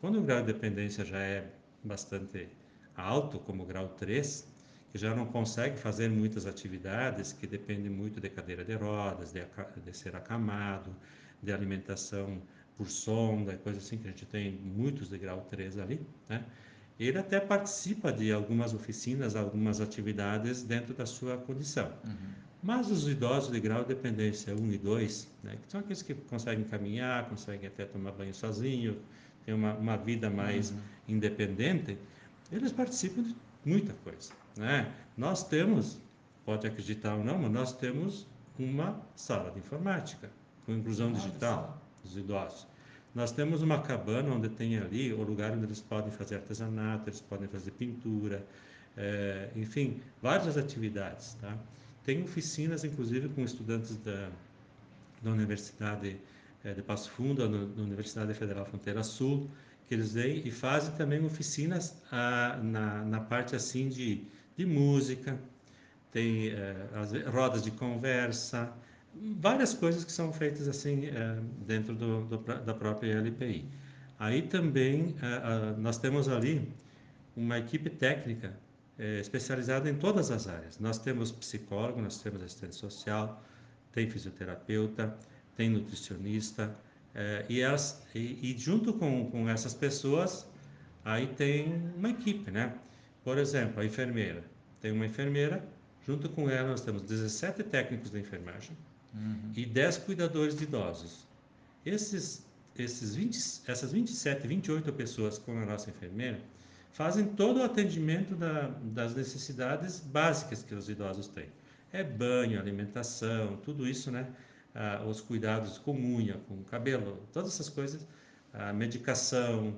Quando 0.00 0.20
o 0.20 0.22
grau 0.22 0.40
de 0.40 0.54
dependência 0.54 1.04
já 1.04 1.18
é 1.18 1.50
bastante 1.84 2.48
alto, 2.96 3.38
como 3.40 3.62
o 3.62 3.66
grau 3.66 3.88
3, 3.88 4.46
que 4.92 4.98
já 4.98 5.14
não 5.14 5.26
consegue 5.26 5.78
fazer 5.78 6.08
muitas 6.08 6.46
atividades, 6.46 7.32
que 7.32 7.46
dependem 7.46 7.90
muito 7.90 8.20
de 8.20 8.30
cadeira 8.30 8.64
de 8.64 8.74
rodas, 8.74 9.32
de, 9.32 9.42
de 9.84 9.96
ser 9.96 10.16
acamado, 10.16 10.94
de 11.42 11.52
alimentação 11.52 12.40
por 12.76 12.88
sonda, 12.88 13.56
coisa 13.56 13.78
assim, 13.78 13.98
que 13.98 14.06
a 14.06 14.10
gente 14.10 14.26
tem 14.26 14.52
muitos 14.52 15.08
de 15.08 15.18
grau 15.18 15.46
3 15.50 15.78
ali, 15.78 16.00
né? 16.28 16.44
ele 16.98 17.18
até 17.18 17.38
participa 17.38 18.12
de 18.12 18.32
algumas 18.32 18.72
oficinas, 18.72 19.36
algumas 19.36 19.80
atividades 19.80 20.62
dentro 20.62 20.94
da 20.94 21.04
sua 21.04 21.36
condição. 21.36 21.92
Uhum. 22.04 22.16
Mas 22.62 22.90
os 22.90 23.06
idosos 23.06 23.52
de 23.52 23.60
grau 23.60 23.82
de 23.82 23.88
dependência 23.88 24.54
1 24.54 24.72
e 24.72 24.78
2, 24.78 25.28
né, 25.44 25.56
que 25.62 25.70
são 25.70 25.80
aqueles 25.80 26.02
que 26.02 26.14
conseguem 26.14 26.64
caminhar, 26.64 27.28
conseguem 27.28 27.68
até 27.68 27.84
tomar 27.84 28.12
banho 28.12 28.34
sozinho, 28.34 28.98
têm 29.44 29.54
uma, 29.54 29.74
uma 29.74 29.96
vida 29.96 30.30
mais 30.30 30.70
uhum. 30.70 30.78
independente, 31.08 31.98
eles 32.52 32.72
participam 32.72 33.22
de 33.22 33.34
muita 33.64 33.92
coisa. 34.04 34.32
Né? 34.56 34.92
Nós 35.16 35.42
temos, 35.42 35.98
pode 36.44 36.66
acreditar 36.66 37.14
ou 37.14 37.24
não, 37.24 37.38
mas 37.38 37.50
nós 37.50 37.72
temos 37.72 38.26
uma 38.58 39.00
sala 39.14 39.50
de 39.50 39.58
informática 39.58 40.30
com 40.64 40.72
inclusão 40.72 41.12
digital 41.12 41.80
dos 42.02 42.16
idosos. 42.16 42.66
Nós 43.14 43.32
temos 43.32 43.62
uma 43.62 43.80
cabana 43.80 44.34
onde 44.34 44.48
tem 44.48 44.78
ali 44.78 45.12
o 45.12 45.22
lugar 45.22 45.52
onde 45.52 45.64
eles 45.64 45.80
podem 45.80 46.10
fazer 46.10 46.36
artesanato, 46.36 47.08
eles 47.08 47.20
podem 47.20 47.48
fazer 47.48 47.70
pintura, 47.72 48.46
é, 48.96 49.50
enfim, 49.56 50.00
várias 50.20 50.56
atividades. 50.56 51.34
Tá? 51.40 51.56
tem 52.06 52.22
oficinas, 52.22 52.84
inclusive, 52.84 53.28
com 53.30 53.42
estudantes 53.42 53.96
da, 53.96 54.30
da 55.20 55.30
Universidade 55.32 56.16
é, 56.62 56.72
de 56.72 56.80
Passo 56.80 57.10
Fundo, 57.10 57.42
da, 57.42 57.64
da 57.74 57.82
Universidade 57.82 58.32
Federal 58.32 58.64
Fronteira 58.64 59.02
Sul, 59.02 59.50
que 59.86 59.94
eles 59.94 60.12
vêm 60.12 60.42
e 60.44 60.50
fazem 60.50 60.92
também 60.94 61.24
oficinas 61.24 61.96
ah, 62.10 62.58
na, 62.62 63.04
na 63.04 63.20
parte 63.20 63.54
assim 63.54 63.88
de, 63.88 64.24
de 64.56 64.66
música, 64.66 65.38
tem 66.10 66.48
eh, 66.48 66.88
as 66.94 67.12
rodas 67.26 67.62
de 67.62 67.70
conversa, 67.70 68.72
várias 69.38 69.74
coisas 69.74 70.02
que 70.02 70.10
são 70.10 70.32
feitas 70.32 70.66
assim 70.66 71.06
eh, 71.06 71.38
dentro 71.66 71.94
do, 71.94 72.24
do, 72.24 72.38
da 72.38 72.72
própria 72.72 73.18
LPI. 73.18 73.68
Aí 74.18 74.42
também 74.42 75.14
eh, 75.22 75.74
nós 75.76 75.98
temos 75.98 76.26
ali 76.28 76.72
uma 77.36 77.58
equipe 77.58 77.90
técnica 77.90 78.58
especializada 79.20 79.90
em 79.90 79.94
todas 79.94 80.30
as 80.30 80.48
áreas. 80.48 80.78
Nós 80.78 80.98
temos 80.98 81.30
psicólogo, 81.30 82.00
nós 82.00 82.22
temos 82.22 82.42
assistente 82.42 82.74
social, 82.74 83.44
tem 83.92 84.08
fisioterapeuta, 84.08 85.14
tem 85.54 85.68
nutricionista, 85.68 86.74
e, 87.48 87.60
elas, 87.60 88.02
e, 88.14 88.50
e 88.50 88.58
junto 88.58 88.92
com, 88.92 89.30
com 89.30 89.48
essas 89.48 89.72
pessoas, 89.72 90.46
aí 91.04 91.26
tem 91.28 91.72
uma 91.96 92.10
equipe, 92.10 92.50
né? 92.50 92.74
Por 93.24 93.38
exemplo, 93.38 93.80
a 93.80 93.84
enfermeira. 93.86 94.44
Tem 94.80 94.92
uma 94.92 95.06
enfermeira, 95.06 95.66
junto 96.06 96.28
com 96.28 96.48
ela 96.50 96.68
nós 96.68 96.82
temos 96.82 97.02
17 97.02 97.62
técnicos 97.64 98.10
de 98.10 98.20
enfermagem, 98.20 98.76
uhum. 99.14 99.52
e 99.56 99.64
10 99.64 99.98
cuidadores 99.98 100.56
de 100.56 100.64
idosos. 100.64 101.26
Esses, 101.84 102.46
esses 102.78 103.14
20, 103.14 103.62
essas 103.66 103.92
27, 103.92 104.46
28 104.46 104.92
pessoas 104.92 105.38
com 105.38 105.56
a 105.58 105.64
nossa 105.64 105.88
enfermeira 105.90 106.38
fazem 106.92 107.26
todo 107.26 107.60
o 107.60 107.62
atendimento 107.62 108.34
da, 108.34 108.68
das 108.82 109.14
necessidades 109.14 110.00
básicas 110.00 110.62
que 110.62 110.74
os 110.74 110.88
idosos 110.88 111.28
têm. 111.28 111.48
É 111.92 112.02
banho, 112.02 112.58
alimentação, 112.58 113.56
tudo 113.58 113.86
isso, 113.86 114.10
né? 114.10 114.26
Ah, 114.78 115.02
os 115.06 115.22
cuidados 115.22 115.78
com 115.78 115.92
unha, 115.92 116.34
com 116.46 116.62
cabelo, 116.64 117.26
todas 117.32 117.54
essas 117.54 117.70
coisas, 117.70 118.06
a 118.52 118.74
medicação, 118.74 119.74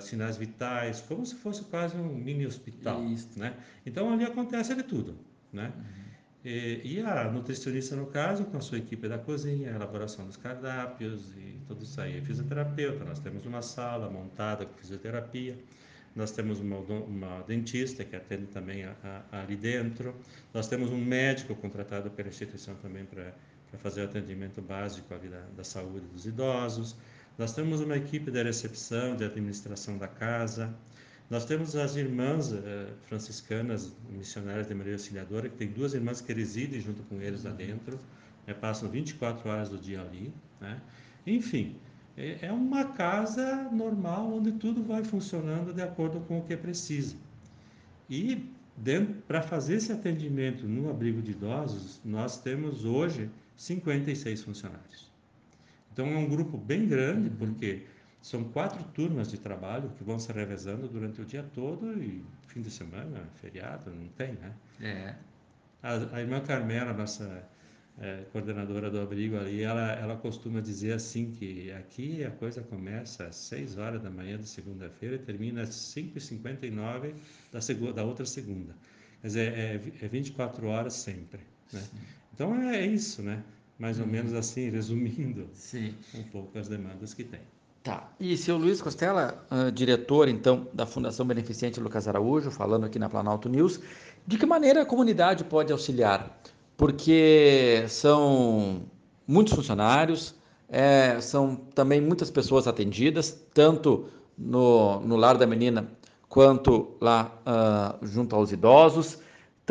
sinais 0.00 0.36
vitais, 0.36 1.00
como 1.00 1.26
se 1.26 1.34
fosse 1.34 1.64
quase 1.64 1.96
um 1.96 2.14
mini 2.14 2.46
hospital, 2.46 3.04
isso. 3.06 3.36
né? 3.36 3.56
Então 3.84 4.12
ali 4.12 4.24
acontece 4.24 4.72
de 4.74 4.84
tudo, 4.84 5.16
né? 5.52 5.72
Uhum. 5.76 6.00
E, 6.44 6.80
e, 6.84 7.00
a 7.00 7.30
nutricionista, 7.30 7.96
no 7.96 8.06
caso, 8.06 8.44
com 8.44 8.56
a 8.56 8.60
sua 8.60 8.78
equipe 8.78 9.08
da 9.08 9.18
cozinha, 9.18 9.70
elaboração 9.70 10.24
dos 10.26 10.36
cardápios 10.36 11.34
e 11.36 11.60
tudo 11.66 11.82
isso 11.84 12.00
aí. 12.00 12.20
Fisioterapeuta, 12.22 13.04
nós 13.04 13.18
temos 13.18 13.44
uma 13.44 13.62
sala 13.62 14.08
montada 14.08 14.64
com 14.64 14.72
fisioterapia, 14.78 15.58
nós 16.16 16.30
temos 16.30 16.60
uma, 16.60 16.78
uma 16.78 17.42
dentista 17.42 18.04
que 18.04 18.16
atende 18.16 18.46
também 18.46 18.84
a, 18.84 18.94
a, 19.30 19.42
ali 19.42 19.54
dentro, 19.54 20.14
nós 20.54 20.66
temos 20.66 20.90
um 20.90 20.98
médico 20.98 21.54
contratado 21.54 22.10
pela 22.10 22.28
instituição 22.28 22.74
também 22.76 23.04
para 23.04 23.34
fazer 23.78 24.02
o 24.02 24.04
atendimento 24.04 24.60
básico 24.60 25.12
ali 25.14 25.28
da, 25.28 25.42
da 25.56 25.64
saúde 25.64 26.06
dos 26.06 26.26
idosos, 26.26 26.96
nós 27.38 27.52
temos 27.54 27.80
uma 27.80 27.96
equipe 27.96 28.30
de 28.30 28.42
recepção, 28.42 29.16
de 29.16 29.24
administração 29.24 29.96
da 29.96 30.08
casa, 30.08 30.74
nós 31.30 31.44
temos 31.44 31.76
as 31.76 31.94
irmãs 31.94 32.52
eh, 32.52 32.88
franciscanas, 33.02 33.92
missionárias 34.10 34.66
de 34.66 34.74
Maria 34.74 34.94
Auxiliadora, 34.94 35.48
que 35.48 35.56
tem 35.56 35.68
duas 35.68 35.94
irmãs 35.94 36.20
que 36.20 36.32
residem 36.32 36.80
junto 36.80 37.04
com 37.04 37.20
eles 37.22 37.44
lá 37.44 37.52
dentro, 37.52 38.00
né, 38.46 38.52
passam 38.52 38.88
24 38.88 39.48
horas 39.48 39.68
do 39.68 39.78
dia 39.78 40.00
ali. 40.00 40.32
Né? 40.60 40.80
Enfim, 41.24 41.76
é, 42.16 42.46
é 42.46 42.52
uma 42.52 42.84
casa 42.84 43.68
normal 43.70 44.32
onde 44.32 44.50
tudo 44.52 44.82
vai 44.82 45.04
funcionando 45.04 45.72
de 45.72 45.80
acordo 45.80 46.20
com 46.20 46.40
o 46.40 46.42
que 46.42 46.56
precisa. 46.56 47.14
E 48.08 48.50
para 49.28 49.40
fazer 49.40 49.76
esse 49.76 49.92
atendimento 49.92 50.66
no 50.66 50.90
abrigo 50.90 51.22
de 51.22 51.30
idosos, 51.32 52.00
nós 52.04 52.40
temos 52.40 52.84
hoje 52.84 53.30
56 53.60 54.42
funcionários. 54.42 55.10
Então 55.92 56.06
é 56.06 56.16
um 56.16 56.26
grupo 56.26 56.56
bem 56.56 56.88
grande, 56.88 57.28
uhum. 57.28 57.36
porque 57.36 57.82
são 58.22 58.42
quatro 58.44 58.82
turmas 58.94 59.30
de 59.30 59.36
trabalho 59.38 59.90
que 59.98 60.02
vão 60.02 60.18
se 60.18 60.32
revezando 60.32 60.88
durante 60.88 61.20
o 61.20 61.26
dia 61.26 61.44
todo 61.54 61.92
e 62.02 62.24
fim 62.48 62.62
de 62.62 62.70
semana, 62.70 63.28
feriado, 63.34 63.90
não 63.90 64.08
tem, 64.08 64.32
né? 64.32 64.54
É. 64.80 65.14
A, 65.82 66.16
a 66.16 66.20
irmã 66.22 66.40
Carmela, 66.40 66.94
nossa 66.94 67.46
é, 67.98 68.24
coordenadora 68.32 68.90
do 68.90 68.98
abrigo 68.98 69.36
ali, 69.36 69.62
ela, 69.62 69.92
ela 69.92 70.16
costuma 70.16 70.60
dizer 70.60 70.94
assim 70.94 71.30
que 71.30 71.70
aqui 71.72 72.24
a 72.24 72.30
coisa 72.30 72.62
começa 72.62 73.24
às 73.26 73.36
6 73.36 73.76
horas 73.76 74.02
da 74.02 74.08
manhã 74.08 74.38
de 74.38 74.48
segunda-feira 74.48 75.16
e 75.16 75.18
termina 75.18 75.62
às 75.62 75.68
5h59 75.68 77.12
da, 77.52 77.92
da 77.92 78.04
outra 78.04 78.24
segunda. 78.24 78.74
Quer 79.20 79.26
dizer, 79.26 79.52
é, 79.52 79.74
é 80.00 80.08
24 80.08 80.66
horas 80.66 80.94
sempre, 80.94 81.40
né? 81.70 81.82
Então 82.34 82.54
é, 82.54 82.76
é 82.76 82.86
isso, 82.86 83.22
né? 83.22 83.42
Mais 83.78 83.98
ou 83.98 84.04
uhum. 84.04 84.12
menos 84.12 84.34
assim, 84.34 84.68
resumindo 84.68 85.48
Sim. 85.52 85.94
um 86.14 86.22
pouco 86.24 86.58
as 86.58 86.68
demandas 86.68 87.14
que 87.14 87.24
tem. 87.24 87.40
Tá. 87.82 88.12
E 88.20 88.36
seu 88.36 88.58
Luiz 88.58 88.82
Costela, 88.82 89.42
uh, 89.50 89.72
diretor 89.72 90.28
então 90.28 90.68
da 90.72 90.84
Fundação 90.84 91.24
Beneficente 91.24 91.80
Lucas 91.80 92.06
Araújo, 92.06 92.50
falando 92.50 92.84
aqui 92.84 92.98
na 92.98 93.08
Planalto 93.08 93.48
News, 93.48 93.80
de 94.26 94.36
que 94.36 94.44
maneira 94.44 94.82
a 94.82 94.86
comunidade 94.86 95.44
pode 95.44 95.72
auxiliar? 95.72 96.38
Porque 96.76 97.84
são 97.88 98.82
muitos 99.26 99.54
funcionários, 99.54 100.34
é, 100.68 101.18
são 101.20 101.56
também 101.56 102.02
muitas 102.02 102.30
pessoas 102.30 102.68
atendidas, 102.68 103.36
tanto 103.54 104.08
no, 104.36 105.00
no 105.00 105.16
lar 105.16 105.38
da 105.38 105.46
menina 105.46 105.88
quanto 106.28 106.96
lá 107.00 107.32
uh, 107.46 108.06
junto 108.06 108.36
aos 108.36 108.52
idosos. 108.52 109.18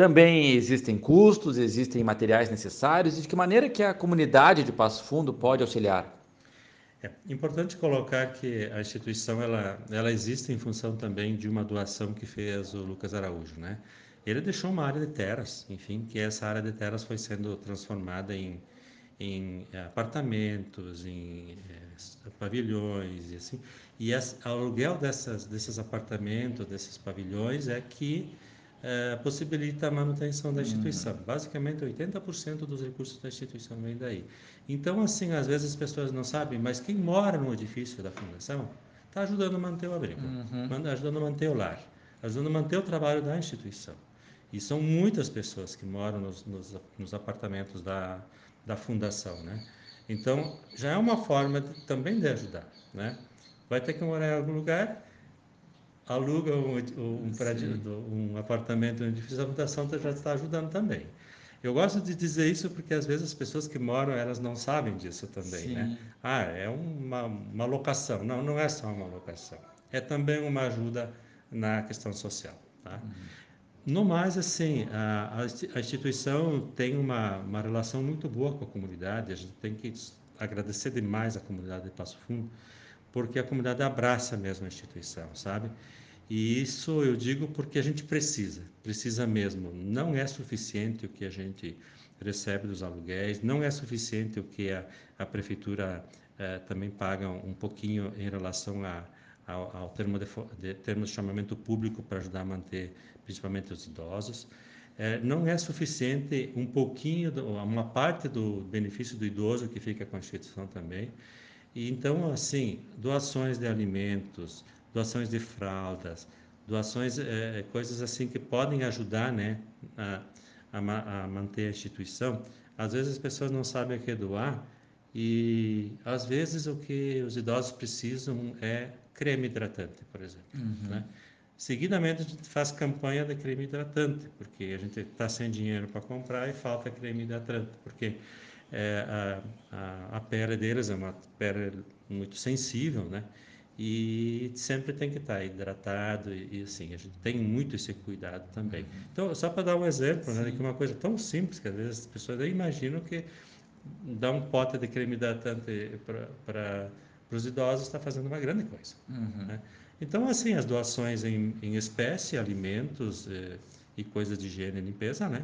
Também 0.00 0.52
existem 0.52 0.96
custos, 0.96 1.58
existem 1.58 2.02
materiais 2.02 2.48
necessários, 2.48 3.18
e 3.18 3.20
de 3.20 3.28
que 3.28 3.36
maneira 3.36 3.68
que 3.68 3.82
a 3.82 3.92
comunidade 3.92 4.64
de 4.64 4.72
Passo 4.72 5.04
Fundo 5.04 5.30
pode 5.30 5.62
auxiliar? 5.62 6.24
É 7.02 7.10
importante 7.28 7.76
colocar 7.76 8.28
que 8.28 8.64
a 8.72 8.80
instituição 8.80 9.42
ela, 9.42 9.78
ela 9.90 10.10
existe 10.10 10.54
em 10.54 10.58
função 10.58 10.96
também 10.96 11.36
de 11.36 11.50
uma 11.50 11.62
doação 11.62 12.14
que 12.14 12.24
fez 12.24 12.72
o 12.72 12.78
Lucas 12.78 13.12
Araújo, 13.12 13.60
né? 13.60 13.76
Ele 14.24 14.40
deixou 14.40 14.70
uma 14.70 14.86
área 14.86 15.04
de 15.04 15.12
terras, 15.12 15.66
enfim, 15.68 16.06
que 16.08 16.18
essa 16.18 16.46
área 16.46 16.62
de 16.62 16.72
terras 16.72 17.04
foi 17.04 17.18
sendo 17.18 17.58
transformada 17.58 18.34
em, 18.34 18.58
em 19.20 19.66
apartamentos, 19.84 21.04
em 21.04 21.58
é, 21.68 22.30
pavilhões 22.38 23.32
e 23.32 23.36
assim. 23.36 23.60
E 23.98 24.14
o 24.14 24.18
aluguel 24.44 24.96
dessas, 24.96 25.44
desses 25.44 25.78
apartamentos, 25.78 26.64
desses 26.64 26.96
pavilhões 26.96 27.68
é 27.68 27.82
que 27.82 28.34
é, 28.82 29.16
possibilita 29.16 29.88
a 29.88 29.90
manutenção 29.90 30.52
da 30.52 30.62
instituição. 30.62 31.14
Basicamente, 31.26 31.84
80% 31.84 32.58
dos 32.66 32.82
recursos 32.82 33.18
da 33.18 33.28
instituição 33.28 33.76
vem 33.78 33.96
daí. 33.96 34.24
Então, 34.68 35.02
assim, 35.02 35.32
às 35.32 35.46
vezes 35.46 35.70
as 35.70 35.76
pessoas 35.76 36.12
não 36.12 36.24
sabem, 36.24 36.58
mas 36.58 36.80
quem 36.80 36.94
mora 36.94 37.36
no 37.36 37.52
edifício 37.52 38.02
da 38.02 38.10
fundação 38.10 38.68
está 39.08 39.22
ajudando 39.22 39.56
a 39.56 39.58
manter 39.58 39.88
o 39.88 39.94
abrigo, 39.94 40.20
uhum. 40.20 40.86
ajudando 40.86 41.16
a 41.18 41.20
manter 41.20 41.48
o 41.48 41.54
lar, 41.54 41.82
ajudando 42.22 42.46
a 42.46 42.50
manter 42.50 42.76
o 42.76 42.82
trabalho 42.82 43.22
da 43.22 43.36
instituição. 43.36 43.94
E 44.52 44.60
são 44.60 44.80
muitas 44.80 45.28
pessoas 45.28 45.76
que 45.76 45.84
moram 45.84 46.20
nos, 46.20 46.44
nos, 46.44 46.76
nos 46.98 47.14
apartamentos 47.14 47.82
da, 47.82 48.20
da 48.66 48.76
fundação, 48.76 49.42
né? 49.42 49.64
Então, 50.08 50.58
já 50.76 50.90
é 50.92 50.96
uma 50.96 51.16
forma 51.16 51.60
de, 51.60 51.86
também 51.86 52.18
de 52.18 52.26
ajudar, 52.26 52.66
né? 52.92 53.16
Vai 53.68 53.80
ter 53.80 53.92
que 53.92 54.02
morar 54.02 54.26
em 54.26 54.36
algum 54.38 54.54
lugar, 54.54 55.06
aluga 56.14 56.54
um, 56.54 56.76
um, 56.76 57.32
prédio, 57.32 57.80
um 58.10 58.36
apartamento 58.36 59.00
no 59.00 59.08
edifício 59.08 59.36
da 59.36 59.46
fundação, 59.46 59.88
já 59.88 60.10
está 60.10 60.32
ajudando 60.32 60.70
também. 60.70 61.06
Eu 61.62 61.74
gosto 61.74 62.00
de 62.00 62.14
dizer 62.14 62.50
isso 62.50 62.70
porque 62.70 62.94
às 62.94 63.06
vezes 63.06 63.26
as 63.28 63.34
pessoas 63.34 63.68
que 63.68 63.78
moram, 63.78 64.14
elas 64.14 64.40
não 64.40 64.56
sabem 64.56 64.96
disso 64.96 65.26
também, 65.26 65.68
né? 65.68 65.84
Sim. 65.84 65.90
né? 65.90 65.98
Ah, 66.22 66.42
é 66.42 66.68
uma, 66.68 67.24
uma 67.24 67.64
locação. 67.66 68.24
Não, 68.24 68.42
não 68.42 68.58
é 68.58 68.68
só 68.68 68.88
uma 68.88 69.06
locação. 69.06 69.58
É 69.92 70.00
também 70.00 70.42
uma 70.42 70.62
ajuda 70.62 71.12
na 71.50 71.82
questão 71.82 72.12
social, 72.12 72.54
tá? 72.82 72.98
Uhum. 73.02 73.10
No 73.86 74.04
mais, 74.04 74.36
assim, 74.36 74.86
a, 74.92 75.46
a 75.74 75.80
instituição 75.80 76.68
tem 76.76 76.96
uma, 76.96 77.38
uma 77.38 77.60
relação 77.60 78.02
muito 78.02 78.28
boa 78.28 78.52
com 78.52 78.64
a 78.64 78.66
comunidade. 78.66 79.32
A 79.32 79.36
gente 79.36 79.52
tem 79.54 79.74
que 79.74 79.92
agradecer 80.38 80.90
demais 80.90 81.36
a 81.36 81.40
comunidade 81.40 81.84
de 81.84 81.90
Passo 81.90 82.18
Fundo, 82.26 82.50
porque 83.12 83.38
a 83.38 83.42
comunidade 83.42 83.82
abraça 83.82 84.36
mesmo 84.36 84.64
a 84.64 84.68
instituição, 84.68 85.28
sabe? 85.34 85.70
E 86.30 86.62
isso 86.62 87.02
eu 87.02 87.16
digo 87.16 87.48
porque 87.48 87.76
a 87.76 87.82
gente 87.82 88.04
precisa, 88.04 88.62
precisa 88.84 89.26
mesmo. 89.26 89.72
Não 89.72 90.14
é 90.14 90.24
suficiente 90.28 91.04
o 91.04 91.08
que 91.08 91.24
a 91.24 91.30
gente 91.30 91.76
recebe 92.20 92.68
dos 92.68 92.84
aluguéis, 92.84 93.42
não 93.42 93.64
é 93.64 93.70
suficiente 93.70 94.38
o 94.38 94.44
que 94.44 94.70
a, 94.70 94.86
a 95.18 95.26
prefeitura 95.26 96.04
eh, 96.38 96.60
também 96.60 96.88
paga 96.88 97.28
um 97.28 97.52
pouquinho 97.52 98.12
em 98.16 98.28
relação 98.30 98.84
a, 98.84 99.04
ao, 99.44 99.76
ao 99.76 99.88
termo, 99.88 100.20
de, 100.20 100.26
de, 100.60 100.74
termo 100.74 101.04
de 101.04 101.10
chamamento 101.10 101.56
público 101.56 102.00
para 102.00 102.18
ajudar 102.18 102.42
a 102.42 102.44
manter 102.44 102.94
principalmente 103.24 103.72
os 103.72 103.86
idosos. 103.86 104.46
É, 104.98 105.18
não 105.18 105.48
é 105.48 105.58
suficiente 105.58 106.52
um 106.54 106.66
pouquinho, 106.66 107.32
uma 107.64 107.84
parte 107.88 108.28
do 108.28 108.60
benefício 108.70 109.16
do 109.16 109.24
idoso 109.24 109.68
que 109.68 109.80
fica 109.80 110.06
com 110.06 110.14
a 110.14 110.18
instituição 110.20 110.66
também. 110.68 111.10
E 111.74 111.90
então, 111.90 112.30
assim, 112.30 112.80
doações 112.98 113.58
de 113.58 113.66
alimentos, 113.66 114.64
doações 114.92 115.28
de 115.28 115.38
fraldas, 115.38 116.26
doações, 116.66 117.18
é, 117.18 117.64
coisas 117.72 118.02
assim 118.02 118.26
que 118.28 118.38
podem 118.38 118.84
ajudar, 118.84 119.32
né, 119.32 119.60
a, 119.96 120.22
a, 120.72 121.24
a 121.24 121.28
manter 121.28 121.66
a 121.66 121.70
instituição, 121.70 122.42
às 122.78 122.92
vezes 122.92 123.12
as 123.12 123.18
pessoas 123.18 123.50
não 123.50 123.64
sabem 123.64 123.98
o 123.98 124.00
que 124.00 124.10
é 124.10 124.16
doar 124.16 124.64
e 125.14 125.92
às 126.04 126.24
vezes 126.24 126.66
o 126.66 126.76
que 126.76 127.22
os 127.26 127.36
idosos 127.36 127.72
precisam 127.72 128.54
é 128.62 128.90
creme 129.12 129.46
hidratante, 129.46 130.04
por 130.10 130.22
exemplo. 130.22 130.46
Uhum. 130.54 130.88
Né? 130.88 131.04
Seguidamente 131.56 132.22
a 132.22 132.24
gente 132.24 132.48
faz 132.48 132.72
campanha 132.72 133.24
de 133.24 133.34
creme 133.34 133.64
hidratante, 133.64 134.30
porque 134.38 134.64
a 134.74 134.78
gente 134.78 135.00
está 135.00 135.28
sem 135.28 135.50
dinheiro 135.50 135.86
para 135.88 136.00
comprar 136.00 136.48
e 136.48 136.54
falta 136.54 136.90
creme 136.90 137.24
hidratante, 137.24 137.70
porque 137.84 138.16
é, 138.72 139.04
a, 139.70 139.76
a, 139.76 140.16
a, 140.16 140.20
pele 140.20 140.56
deles 140.56 140.88
é 140.88 140.94
uma 140.94 141.12
pele 141.38 141.84
muito 142.08 142.36
sensível, 142.36 143.04
né? 143.04 143.22
E 143.82 144.52
sempre 144.56 144.92
tem 144.92 145.08
que 145.08 145.16
estar 145.16 145.42
hidratado 145.42 146.34
e, 146.34 146.58
e, 146.58 146.62
assim, 146.64 146.92
a 146.92 146.98
gente 146.98 147.18
tem 147.22 147.38
muito 147.38 147.76
esse 147.76 147.94
cuidado 147.94 148.46
também. 148.52 148.82
Uhum. 148.82 148.88
Então, 149.10 149.34
só 149.34 149.48
para 149.48 149.62
dar 149.62 149.76
um 149.76 149.86
exemplo, 149.86 150.34
né, 150.34 150.50
que 150.50 150.58
uma 150.58 150.74
coisa 150.74 150.92
tão 150.92 151.16
simples 151.16 151.58
que 151.58 151.68
às 151.68 151.74
vezes 151.74 152.00
as 152.00 152.06
pessoas 152.06 152.40
nem 152.40 152.50
imaginam 152.50 153.00
que 153.00 153.24
dar 154.02 154.32
um 154.32 154.42
pote 154.42 154.76
de 154.76 154.86
creme 154.86 155.14
hidratante 155.14 155.98
para 156.44 156.90
os 157.32 157.46
idosos 157.46 157.86
está 157.86 157.98
fazendo 157.98 158.26
uma 158.26 158.38
grande 158.38 158.64
coisa. 158.64 158.94
Uhum. 159.08 159.46
Né? 159.46 159.58
Então, 159.98 160.28
assim, 160.28 160.52
as 160.52 160.66
doações 160.66 161.24
em, 161.24 161.54
em 161.62 161.76
espécie, 161.76 162.36
alimentos 162.36 163.28
eh, 163.30 163.56
e 163.96 164.04
coisas 164.04 164.36
de 164.36 164.46
higiene 164.46 164.78
e 164.78 164.82
limpeza, 164.82 165.26
né? 165.26 165.42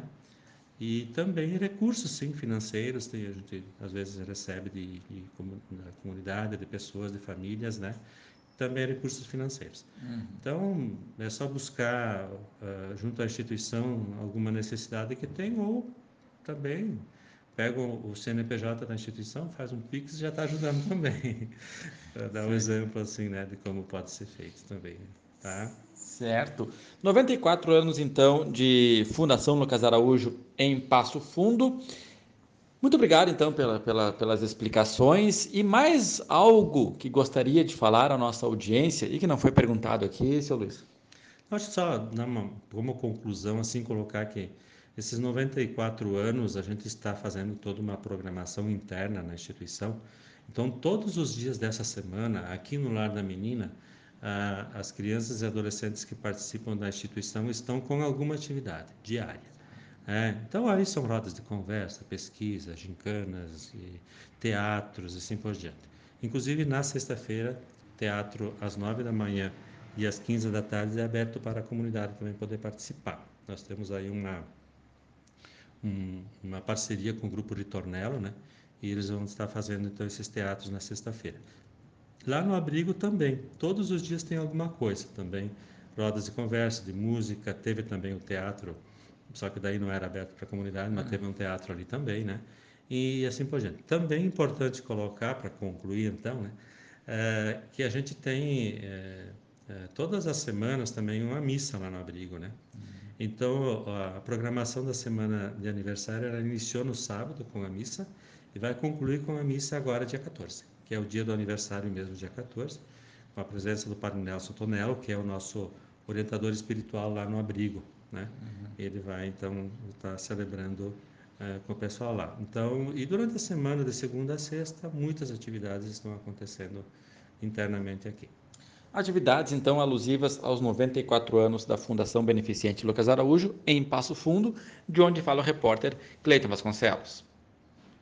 E 0.79 1.05
também 1.13 1.57
recursos, 1.57 2.11
sim, 2.11 2.31
financeiros, 2.33 3.07
tem, 3.07 3.25
a 3.25 3.31
gente 3.31 3.63
às 3.81 3.91
vezes 3.91 4.27
recebe 4.27 4.69
de, 4.69 4.99
de, 4.99 5.23
da 5.71 5.91
comunidade, 6.03 6.55
de 6.55 6.65
pessoas, 6.67 7.11
de 7.11 7.17
famílias, 7.17 7.79
né? 7.79 7.95
Também 8.57 8.85
recursos 8.85 9.25
financeiros. 9.25 9.85
Uhum. 10.03 10.27
Então, 10.39 10.97
é 11.17 11.29
só 11.29 11.47
buscar, 11.47 12.29
uh, 12.29 12.95
junto 12.95 13.21
à 13.23 13.25
instituição, 13.25 14.05
alguma 14.19 14.51
necessidade 14.51 15.15
que 15.15 15.25
tem, 15.25 15.59
ou 15.59 15.89
também 16.43 16.99
pega 17.55 17.81
o 17.81 18.15
CNPJ 18.15 18.85
da 18.85 18.93
instituição, 18.93 19.49
faz 19.49 19.73
um 19.73 19.81
Pix 19.81 20.13
e 20.13 20.19
já 20.19 20.29
está 20.29 20.43
ajudando 20.43 20.85
também. 20.87 21.49
Para 22.13 22.27
dar 22.27 22.47
um 22.47 22.53
exemplo 22.53 23.01
assim, 23.01 23.29
né, 23.29 23.45
de 23.45 23.55
como 23.57 23.83
pode 23.83 24.11
ser 24.11 24.27
feito 24.27 24.63
também. 24.65 24.97
Tá? 25.41 25.71
Certo. 25.95 26.69
94 27.01 27.71
anos, 27.71 27.97
então, 27.97 28.51
de 28.51 29.07
Fundação 29.11 29.55
Lucas 29.55 29.83
Araújo 29.83 30.46
em 30.57 30.79
Passo 30.79 31.19
Fundo. 31.19 31.79
Muito 32.81 32.95
obrigado, 32.95 33.29
então, 33.29 33.51
pela, 33.51 33.79
pela, 33.79 34.13
pelas 34.13 34.41
explicações. 34.41 35.49
E 35.51 35.63
mais 35.63 36.21
algo 36.29 36.93
que 36.95 37.09
gostaria 37.09 37.63
de 37.63 37.75
falar 37.75 38.11
à 38.11 38.17
nossa 38.17 38.45
audiência 38.45 39.05
e 39.07 39.17
que 39.17 39.27
não 39.27 39.37
foi 39.37 39.51
perguntado 39.51 40.05
aqui, 40.05 40.41
seu 40.41 40.57
Luiz? 40.57 40.85
Acho 41.49 41.71
só, 41.71 42.07
como 42.71 42.95
conclusão, 42.95 43.59
assim, 43.59 43.83
colocar 43.83 44.25
que 44.25 44.49
esses 44.97 45.17
94 45.17 46.15
anos 46.15 46.57
a 46.57 46.61
gente 46.61 46.87
está 46.87 47.15
fazendo 47.15 47.55
toda 47.55 47.81
uma 47.81 47.97
programação 47.97 48.69
interna 48.69 49.23
na 49.23 49.33
instituição. 49.33 50.01
Então, 50.49 50.69
todos 50.69 51.17
os 51.17 51.35
dias 51.35 51.57
dessa 51.57 51.83
semana, 51.83 52.41
aqui 52.51 52.77
no 52.77 52.91
Lar 52.91 53.13
da 53.13 53.23
Menina, 53.23 53.71
as 54.73 54.91
crianças 54.91 55.41
e 55.41 55.45
adolescentes 55.45 56.03
que 56.03 56.15
participam 56.15 56.75
da 56.75 56.89
instituição 56.89 57.49
estão 57.49 57.79
com 57.79 58.01
alguma 58.01 58.35
atividade 58.35 58.93
diária. 59.03 59.56
É, 60.07 60.29
então, 60.47 60.69
aí 60.69 60.85
são 60.85 61.05
rodas 61.05 61.33
de 61.33 61.41
conversa, 61.41 62.05
pesquisa, 62.05 62.73
gincanas, 62.73 63.73
teatros 64.39 65.15
e 65.15 65.17
assim 65.17 65.35
por 65.35 65.53
diante. 65.53 65.77
Inclusive, 66.23 66.63
na 66.63 66.81
sexta-feira, 66.81 67.61
teatro 67.97 68.55
às 68.61 68.77
nove 68.77 69.03
da 69.03 69.11
manhã 69.11 69.51
e 69.97 70.07
às 70.07 70.17
quinze 70.17 70.49
da 70.49 70.61
tarde 70.61 70.97
é 70.97 71.03
aberto 71.03 71.41
para 71.41 71.59
a 71.59 71.63
comunidade 71.63 72.13
também 72.17 72.33
poder 72.33 72.57
participar. 72.57 73.27
Nós 73.47 73.61
temos 73.61 73.91
aí 73.91 74.09
uma, 74.09 74.43
um, 75.83 76.23
uma 76.41 76.61
parceria 76.61 77.13
com 77.13 77.27
o 77.27 77.29
grupo 77.29 77.53
Ritornello, 77.53 78.19
né? 78.19 78.33
E 78.81 78.89
eles 78.89 79.09
vão 79.09 79.25
estar 79.25 79.47
fazendo 79.47 79.87
então 79.87 80.07
esses 80.07 80.27
teatros 80.29 80.69
na 80.69 80.79
sexta-feira. 80.79 81.39
Lá 82.25 82.41
no 82.41 82.55
abrigo 82.55 82.93
também, 82.93 83.41
todos 83.59 83.91
os 83.91 84.01
dias 84.01 84.23
tem 84.23 84.37
alguma 84.37 84.69
coisa 84.69 85.05
também, 85.15 85.51
rodas 85.97 86.25
de 86.25 86.31
conversa, 86.31 86.83
de 86.83 86.93
música, 86.93 87.53
teve 87.53 87.83
também 87.83 88.13
o 88.13 88.19
teatro, 88.19 88.75
só 89.37 89.49
que 89.49 89.59
daí 89.59 89.79
não 89.79 89.91
era 89.91 90.05
aberto 90.05 90.33
para 90.33 90.45
a 90.45 90.47
comunidade, 90.47 90.93
mas 90.93 91.05
uhum. 91.05 91.09
teve 91.09 91.25
um 91.25 91.33
teatro 91.33 91.73
ali 91.73 91.85
também, 91.85 92.23
né? 92.23 92.39
E 92.89 93.25
assim 93.25 93.45
por 93.45 93.59
diante. 93.59 93.83
Também 93.83 94.23
é 94.23 94.25
importante 94.25 94.81
colocar, 94.81 95.35
para 95.35 95.49
concluir 95.49 96.11
então, 96.11 96.41
né, 96.41 96.51
é, 97.07 97.59
que 97.71 97.83
a 97.83 97.89
gente 97.89 98.15
tem 98.15 98.79
é, 98.81 99.25
é, 99.69 99.73
todas 99.93 100.27
as 100.27 100.37
semanas 100.37 100.91
também 100.91 101.23
uma 101.23 101.41
missa 101.41 101.77
lá 101.77 101.89
no 101.89 101.99
abrigo, 101.99 102.37
né? 102.37 102.51
Uhum. 102.75 102.81
Então, 103.19 103.85
a 104.15 104.21
programação 104.21 104.85
da 104.85 104.93
semana 104.93 105.53
de 105.59 105.67
aniversário 105.67 106.27
ela 106.27 106.39
iniciou 106.39 106.85
no 106.85 106.93
sábado 106.93 107.43
com 107.45 107.63
a 107.63 107.69
missa 107.69 108.07
e 108.53 108.59
vai 108.59 108.73
concluir 108.73 109.21
com 109.21 109.37
a 109.37 109.43
missa 109.43 109.75
agora, 109.75 110.05
dia 110.05 110.19
14 110.19 110.63
que 110.87 110.95
é 110.95 110.99
o 110.99 111.05
dia 111.05 111.23
do 111.23 111.33
aniversário 111.33 111.91
mesmo, 111.91 112.15
dia 112.15 112.29
14, 112.29 112.79
com 113.35 113.41
a 113.41 113.43
presença 113.43 113.89
do 113.89 113.95
Padre 113.95 114.21
Nelson 114.21 114.53
Tonello, 114.53 114.95
que 114.95 115.11
é 115.11 115.17
o 115.17 115.23
nosso 115.23 115.69
orientador 116.07 116.51
espiritual 116.51 117.13
lá 117.13 117.25
no 117.25 117.37
abrigo. 117.37 117.83
Né? 118.11 118.27
Uhum. 118.41 118.67
Ele 118.77 118.99
vai, 118.99 119.27
então, 119.27 119.69
estar 119.89 120.11
tá 120.11 120.17
celebrando 120.17 120.93
é, 121.39 121.59
com 121.65 121.73
o 121.73 121.75
pessoal 121.75 122.15
lá. 122.15 122.35
Então, 122.39 122.91
e 122.95 123.05
durante 123.05 123.35
a 123.35 123.39
semana, 123.39 123.83
de 123.83 123.93
segunda 123.93 124.35
a 124.35 124.37
sexta, 124.37 124.89
muitas 124.89 125.31
atividades 125.31 125.87
estão 125.87 126.13
acontecendo 126.13 126.83
internamente 127.41 128.07
aqui. 128.07 128.27
Atividades, 128.93 129.53
então, 129.53 129.79
alusivas 129.79 130.43
aos 130.43 130.59
94 130.61 131.37
anos 131.37 131.65
da 131.65 131.77
Fundação 131.77 132.23
Beneficente 132.23 132.85
Lucas 132.85 133.07
Araújo, 133.07 133.53
em 133.65 133.83
Passo 133.83 134.15
Fundo, 134.15 134.55
de 134.87 135.01
onde 135.01 135.21
fala 135.21 135.41
o 135.41 135.43
repórter 135.43 135.95
Cleiton 136.23 136.47
Vasconcelos. 136.47 137.23